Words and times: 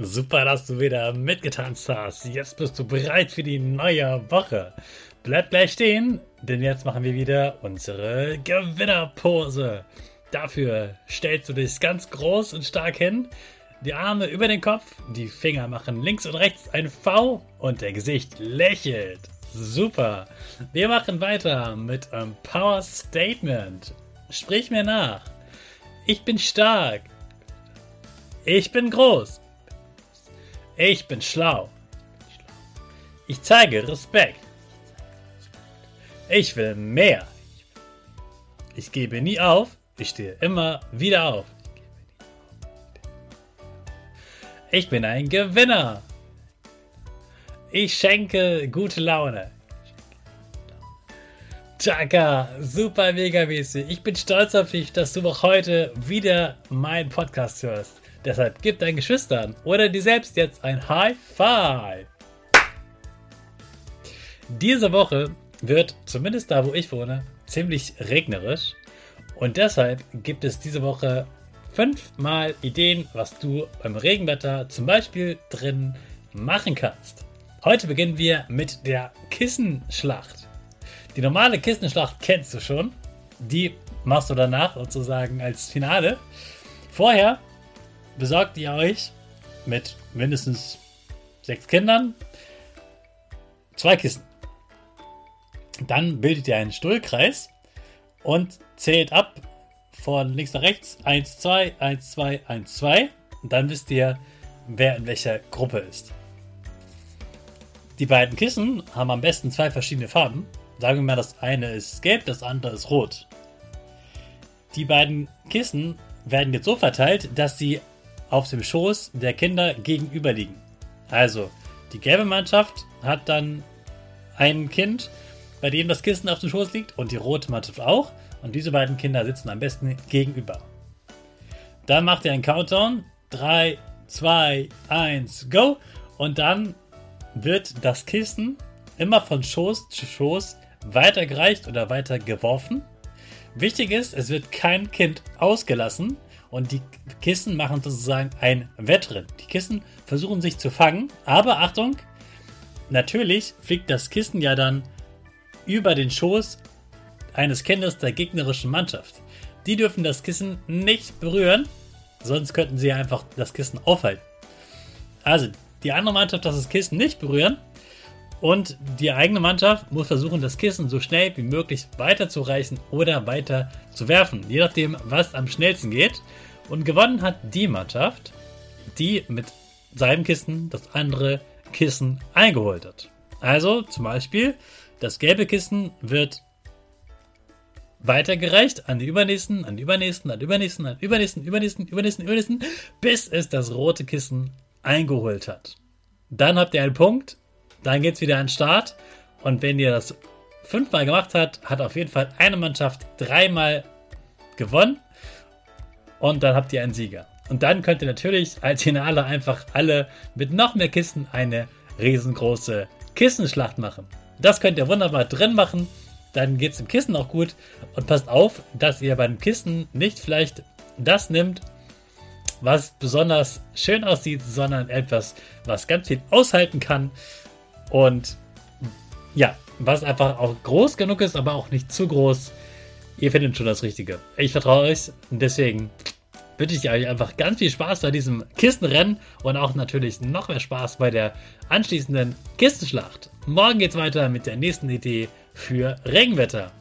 Super, 0.00 0.44
dass 0.44 0.64
du 0.64 0.78
wieder 0.78 1.12
mitgetanzt 1.12 1.88
hast. 1.88 2.24
Jetzt 2.26 2.56
bist 2.56 2.78
du 2.78 2.86
bereit 2.86 3.32
für 3.32 3.42
die 3.42 3.58
neue 3.58 4.22
Woche. 4.30 4.72
Bleib 5.24 5.50
gleich 5.50 5.72
stehen, 5.72 6.20
denn 6.40 6.62
jetzt 6.62 6.84
machen 6.84 7.02
wir 7.02 7.14
wieder 7.14 7.58
unsere 7.62 8.38
Gewinnerpose. 8.38 9.84
Dafür 10.30 10.94
stellst 11.08 11.48
du 11.48 11.52
dich 11.52 11.80
ganz 11.80 12.08
groß 12.10 12.54
und 12.54 12.64
stark 12.64 12.96
hin, 12.96 13.26
die 13.80 13.92
Arme 13.92 14.26
über 14.26 14.46
den 14.46 14.60
Kopf, 14.60 14.84
die 15.16 15.26
Finger 15.26 15.66
machen 15.66 16.00
links 16.00 16.26
und 16.26 16.36
rechts 16.36 16.68
ein 16.68 16.88
V 16.88 17.44
und 17.58 17.80
der 17.80 17.92
Gesicht 17.92 18.38
lächelt. 18.38 19.22
Super. 19.52 20.26
Wir 20.72 20.86
machen 20.86 21.20
weiter 21.20 21.74
mit 21.74 22.12
einem 22.12 22.36
Power 22.44 22.82
Statement. 22.82 23.92
Sprich 24.30 24.70
mir 24.70 24.84
nach. 24.84 25.24
Ich 26.06 26.22
bin 26.22 26.38
stark. 26.38 27.02
Ich 28.44 28.70
bin 28.70 28.90
groß. 28.90 29.40
Ich 30.80 31.06
bin 31.08 31.20
schlau. 31.20 31.68
Ich 33.26 33.42
zeige 33.42 33.86
Respekt. 33.88 34.38
Ich 36.28 36.54
will 36.54 36.76
mehr. 36.76 37.26
Ich 38.76 38.92
gebe 38.92 39.20
nie 39.20 39.40
auf. 39.40 39.76
Ich 39.98 40.10
stehe 40.10 40.36
immer 40.40 40.78
wieder 40.92 41.24
auf. 41.24 41.46
Ich 44.70 44.88
bin 44.88 45.04
ein 45.04 45.28
Gewinner. 45.28 46.00
Ich 47.72 47.94
schenke 47.94 48.68
gute 48.68 49.00
Laune. 49.00 49.50
Chaka, 51.80 52.50
super 52.60 53.12
mega 53.12 53.46
mäßig. 53.46 53.86
Ich 53.88 54.02
bin 54.02 54.14
stolz 54.14 54.54
auf 54.54 54.70
dich, 54.70 54.92
dass 54.92 55.12
du 55.12 55.28
auch 55.28 55.42
heute 55.42 55.92
wieder 56.06 56.56
meinen 56.70 57.08
Podcast 57.08 57.64
hörst. 57.64 58.00
Deshalb 58.24 58.60
gib 58.62 58.78
deinen 58.78 58.96
Geschwistern 58.96 59.54
oder 59.64 59.88
dir 59.88 60.02
selbst 60.02 60.36
jetzt 60.36 60.64
ein 60.64 60.88
High 60.88 61.16
Five. 61.36 62.06
Diese 64.48 64.92
Woche 64.92 65.30
wird, 65.60 65.94
zumindest 66.06 66.50
da 66.50 66.64
wo 66.64 66.74
ich 66.74 66.90
wohne, 66.90 67.24
ziemlich 67.46 67.94
regnerisch. 68.00 68.74
Und 69.36 69.56
deshalb 69.56 70.02
gibt 70.22 70.44
es 70.44 70.58
diese 70.58 70.82
Woche 70.82 71.26
fünfmal 71.72 72.54
Ideen, 72.62 73.06
was 73.12 73.38
du 73.38 73.66
beim 73.82 73.96
Regenwetter 73.96 74.68
zum 74.68 74.86
Beispiel 74.86 75.38
drin 75.50 75.94
machen 76.32 76.74
kannst. 76.74 77.24
Heute 77.64 77.86
beginnen 77.86 78.18
wir 78.18 78.44
mit 78.48 78.86
der 78.86 79.12
Kissenschlacht. 79.30 80.48
Die 81.16 81.20
normale 81.20 81.58
Kissenschlacht 81.58 82.20
kennst 82.20 82.54
du 82.54 82.60
schon. 82.60 82.92
Die 83.38 83.74
machst 84.04 84.30
du 84.30 84.34
danach 84.34 84.76
sozusagen 84.76 85.40
als 85.40 85.70
Finale. 85.70 86.16
Vorher 86.90 87.38
besorgt 88.18 88.56
ihr 88.58 88.72
euch 88.72 89.12
mit 89.66 89.96
mindestens 90.14 90.78
sechs 91.42 91.66
Kindern 91.66 92.14
zwei 93.76 93.96
Kissen. 93.96 94.22
Dann 95.86 96.20
bildet 96.20 96.48
ihr 96.48 96.56
einen 96.56 96.72
Stuhlkreis 96.72 97.48
und 98.24 98.58
zählt 98.76 99.12
ab 99.12 99.40
von 99.92 100.34
links 100.34 100.52
nach 100.52 100.62
rechts 100.62 100.98
1, 101.04 101.38
2, 101.38 101.74
1, 101.78 102.10
2, 102.12 102.40
1, 102.46 102.74
2. 102.74 103.08
Und 103.42 103.52
dann 103.52 103.68
wisst 103.68 103.90
ihr, 103.90 104.18
wer 104.66 104.96
in 104.96 105.06
welcher 105.06 105.38
Gruppe 105.38 105.78
ist. 105.78 106.12
Die 107.98 108.06
beiden 108.06 108.36
Kissen 108.36 108.82
haben 108.94 109.10
am 109.10 109.20
besten 109.20 109.50
zwei 109.50 109.70
verschiedene 109.70 110.08
Farben. 110.08 110.46
Sagen 110.78 110.98
wir 110.98 111.02
mal, 111.02 111.16
das 111.16 111.38
eine 111.40 111.72
ist 111.72 112.02
gelb, 112.02 112.24
das 112.26 112.42
andere 112.42 112.72
ist 112.72 112.90
rot. 112.90 113.26
Die 114.76 114.84
beiden 114.84 115.28
Kissen 115.50 115.98
werden 116.24 116.52
jetzt 116.52 116.66
so 116.66 116.76
verteilt, 116.76 117.30
dass 117.36 117.58
sie 117.58 117.80
auf 118.30 118.48
dem 118.48 118.62
Schoß 118.62 119.12
der 119.14 119.32
Kinder 119.32 119.74
gegenüberliegen. 119.74 120.54
Also, 121.10 121.50
die 121.92 121.98
gelbe 121.98 122.24
Mannschaft 122.24 122.84
hat 123.02 123.28
dann 123.28 123.62
ein 124.36 124.68
Kind, 124.68 125.10
bei 125.60 125.70
dem 125.70 125.88
das 125.88 126.02
Kissen 126.02 126.28
auf 126.28 126.38
dem 126.38 126.50
Schoß 126.50 126.72
liegt 126.72 126.96
und 126.98 127.12
die 127.12 127.16
rote 127.16 127.50
Mannschaft 127.50 127.80
auch. 127.80 128.12
Und 128.42 128.54
diese 128.54 128.70
beiden 128.70 128.96
Kinder 128.96 129.24
sitzen 129.24 129.48
am 129.48 129.58
besten 129.58 129.96
gegenüber. 130.08 130.60
Dann 131.86 132.04
macht 132.04 132.24
ihr 132.24 132.32
einen 132.32 132.42
Countdown. 132.42 133.04
3, 133.30 133.78
2, 134.06 134.68
1, 134.88 135.48
go. 135.50 135.78
Und 136.18 136.38
dann 136.38 136.74
wird 137.34 137.74
das 137.82 138.06
Kissen 138.06 138.56
immer 138.96 139.20
von 139.20 139.42
Schoß 139.42 139.88
zu 139.88 140.06
Schoß 140.06 140.56
weitergereicht 140.86 141.66
oder 141.66 141.90
weiter 141.90 142.18
geworfen. 142.18 142.82
Wichtig 143.54 143.90
ist, 143.90 144.14
es 144.14 144.28
wird 144.28 144.52
kein 144.52 144.90
Kind 144.90 145.22
ausgelassen, 145.38 146.16
und 146.50 146.72
die 146.72 146.82
Kissen 147.20 147.56
machen 147.56 147.82
sozusagen 147.82 148.30
ein 148.40 148.68
Wettrennen. 148.76 149.26
Die 149.40 149.46
Kissen 149.46 149.82
versuchen 150.06 150.40
sich 150.40 150.58
zu 150.58 150.70
fangen, 150.70 151.08
aber 151.24 151.60
Achtung, 151.60 151.96
natürlich 152.90 153.54
fliegt 153.60 153.90
das 153.90 154.10
Kissen 154.10 154.40
ja 154.40 154.54
dann 154.54 154.82
über 155.66 155.94
den 155.94 156.10
Schoß 156.10 156.58
eines 157.34 157.62
Kindes 157.62 157.98
der 157.98 158.12
gegnerischen 158.12 158.70
Mannschaft. 158.70 159.16
Die 159.66 159.76
dürfen 159.76 160.02
das 160.02 160.22
Kissen 160.22 160.58
nicht 160.66 161.20
berühren, 161.20 161.68
sonst 162.22 162.54
könnten 162.54 162.78
sie 162.78 162.92
einfach 162.92 163.24
das 163.36 163.52
Kissen 163.52 163.80
aufhalten. 163.84 164.22
Also, 165.24 165.48
die 165.82 165.92
andere 165.92 166.14
Mannschaft 166.14 166.44
darf 166.44 166.54
das 166.54 166.68
Kissen 166.68 166.96
nicht 166.96 167.20
berühren 167.20 167.58
und 168.40 168.78
die 168.98 169.12
eigene 169.12 169.40
Mannschaft 169.40 169.90
muss 169.90 170.08
versuchen, 170.08 170.40
das 170.40 170.58
Kissen 170.58 170.88
so 170.88 171.00
schnell 171.00 171.36
wie 171.36 171.42
möglich 171.42 171.86
weiterzureichen 171.96 172.78
oder 172.90 173.26
weiter 173.26 173.70
zu 173.92 174.08
werfen, 174.08 174.44
je 174.48 174.60
nachdem, 174.60 174.96
was 175.04 175.34
am 175.34 175.48
schnellsten 175.48 175.90
geht. 175.90 176.22
Und 176.68 176.84
gewonnen 176.84 177.22
hat 177.22 177.36
die 177.54 177.66
Mannschaft, 177.66 178.32
die 178.98 179.24
mit 179.28 179.46
seinem 179.94 180.22
Kissen 180.22 180.70
das 180.70 180.94
andere 180.94 181.40
Kissen 181.72 182.20
eingeholt 182.34 182.84
hat. 182.84 183.10
Also 183.40 183.82
zum 183.82 184.04
Beispiel, 184.04 184.54
das 185.00 185.18
gelbe 185.18 185.46
Kissen 185.46 185.90
wird 186.00 186.42
weitergereicht 188.00 188.88
an 188.88 188.98
die 188.98 189.06
übernächsten, 189.06 189.64
an 189.64 189.76
die 189.76 189.82
übernächsten, 189.82 190.30
an 190.30 190.38
die 190.38 190.44
übernächsten, 190.44 190.86
an 190.86 190.98
die 190.98 191.04
übernächsten, 191.04 191.44
übernächsten, 191.44 191.86
übernächsten, 191.86 192.24
übernächsten, 192.24 192.64
bis 193.00 193.28
es 193.28 193.48
das 193.48 193.74
rote 193.74 194.04
Kissen 194.04 194.50
eingeholt 194.82 195.48
hat. 195.48 195.76
Dann 196.30 196.58
habt 196.58 196.74
ihr 196.74 196.82
einen 196.82 196.94
Punkt 196.94 197.38
dann 197.82 198.02
geht 198.02 198.14
es 198.14 198.20
wieder 198.20 198.36
an 198.36 198.44
den 198.44 198.48
Start. 198.48 198.96
Und 199.42 199.62
wenn 199.62 199.78
ihr 199.78 199.90
das 199.90 200.14
fünfmal 200.64 201.06
gemacht 201.06 201.34
habt, 201.34 201.62
hat 201.64 201.80
auf 201.80 201.96
jeden 201.96 202.10
Fall 202.10 202.28
eine 202.38 202.56
Mannschaft 202.56 203.06
dreimal 203.16 203.84
gewonnen. 204.56 205.00
Und 206.18 206.42
dann 206.42 206.54
habt 206.54 206.72
ihr 206.72 206.82
einen 206.82 206.94
Sieger. 206.94 207.26
Und 207.48 207.62
dann 207.62 207.82
könnt 207.82 208.02
ihr 208.02 208.08
natürlich 208.08 208.56
als 208.60 208.82
Finale 208.82 209.24
einfach 209.24 209.64
alle 209.72 210.08
mit 210.34 210.52
noch 210.52 210.74
mehr 210.74 210.88
Kisten 210.88 211.26
eine 211.32 211.68
riesengroße 211.98 212.86
Kissenschlacht 213.14 213.78
machen. 213.78 214.06
Das 214.38 214.60
könnt 214.60 214.78
ihr 214.78 214.88
wunderbar 214.88 215.24
drin 215.24 215.54
machen. 215.54 215.88
Dann 216.34 216.58
geht 216.58 216.72
es 216.72 216.78
dem 216.78 216.88
Kissen 216.88 217.16
auch 217.16 217.28
gut. 217.28 217.54
Und 217.94 218.06
passt 218.06 218.28
auf, 218.28 218.62
dass 218.74 219.00
ihr 219.00 219.16
beim 219.16 219.38
Kissen 219.38 219.88
nicht 219.92 220.18
vielleicht 220.18 220.62
das 220.98 221.30
nimmt, 221.30 221.60
was 222.60 222.90
besonders 222.98 223.62
schön 223.74 224.04
aussieht, 224.04 224.42
sondern 224.42 224.90
etwas, 224.90 225.34
was 225.64 225.86
ganz 225.86 226.08
viel 226.08 226.20
aushalten 226.30 226.80
kann 226.80 227.10
und 227.90 228.36
ja, 229.34 229.56
was 229.78 230.02
einfach 230.02 230.38
auch 230.38 230.56
groß 230.62 230.96
genug 230.96 231.20
ist, 231.20 231.36
aber 231.36 231.54
auch 231.54 231.70
nicht 231.70 231.92
zu 231.92 232.08
groß. 232.08 232.52
Ihr 233.18 233.32
findet 233.32 233.56
schon 233.56 233.66
das 233.66 233.82
Richtige. 233.82 234.18
Ich 234.36 234.52
vertraue 234.52 234.88
euch 234.88 235.10
und 235.30 235.40
deswegen 235.42 235.90
wünsche 236.56 236.74
ich 236.74 236.90
euch 236.90 237.08
einfach 237.08 237.36
ganz 237.36 237.58
viel 237.58 237.70
Spaß 237.70 238.00
bei 238.00 238.10
diesem 238.10 238.44
Kistenrennen 238.56 239.18
und 239.42 239.56
auch 239.56 239.74
natürlich 239.74 240.20
noch 240.20 240.48
mehr 240.48 240.60
Spaß 240.60 240.98
bei 240.98 241.10
der 241.10 241.34
anschließenden 241.68 242.34
Kistenschlacht. 242.58 243.30
Morgen 243.46 243.78
geht's 243.78 243.96
weiter 243.96 244.28
mit 244.28 244.46
der 244.46 244.56
nächsten 244.56 244.90
Idee 244.90 245.28
für 245.54 245.96
Regenwetter. 246.04 246.72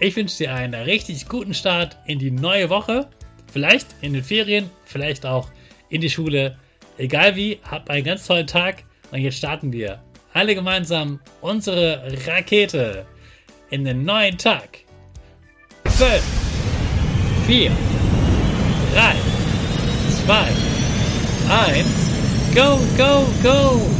Ich 0.00 0.16
wünsche 0.16 0.38
dir 0.38 0.54
einen 0.54 0.74
richtig 0.74 1.28
guten 1.28 1.54
Start 1.54 1.96
in 2.06 2.18
die 2.18 2.30
neue 2.30 2.70
Woche. 2.70 3.08
Vielleicht 3.52 3.86
in 4.00 4.12
den 4.12 4.24
Ferien, 4.24 4.70
vielleicht 4.84 5.26
auch 5.26 5.48
in 5.90 6.00
die 6.00 6.10
Schule. 6.10 6.56
Egal 6.98 7.36
wie, 7.36 7.60
habt 7.62 7.90
einen 7.90 8.04
ganz 8.04 8.26
tollen 8.26 8.46
Tag 8.46 8.84
und 9.10 9.20
jetzt 9.20 9.38
starten 9.38 9.72
wir 9.72 10.00
alle 10.38 10.54
gemeinsam 10.54 11.18
unsere 11.40 12.00
Rakete 12.26 13.04
in 13.70 13.84
den 13.84 14.04
neuen 14.04 14.38
Tag. 14.38 14.78
5, 15.84 16.22
4, 17.48 17.72
3, 18.94 19.14
2, 20.26 20.34
1, 21.74 22.54
go, 22.54 22.78
go, 22.96 23.26
go! 23.42 23.97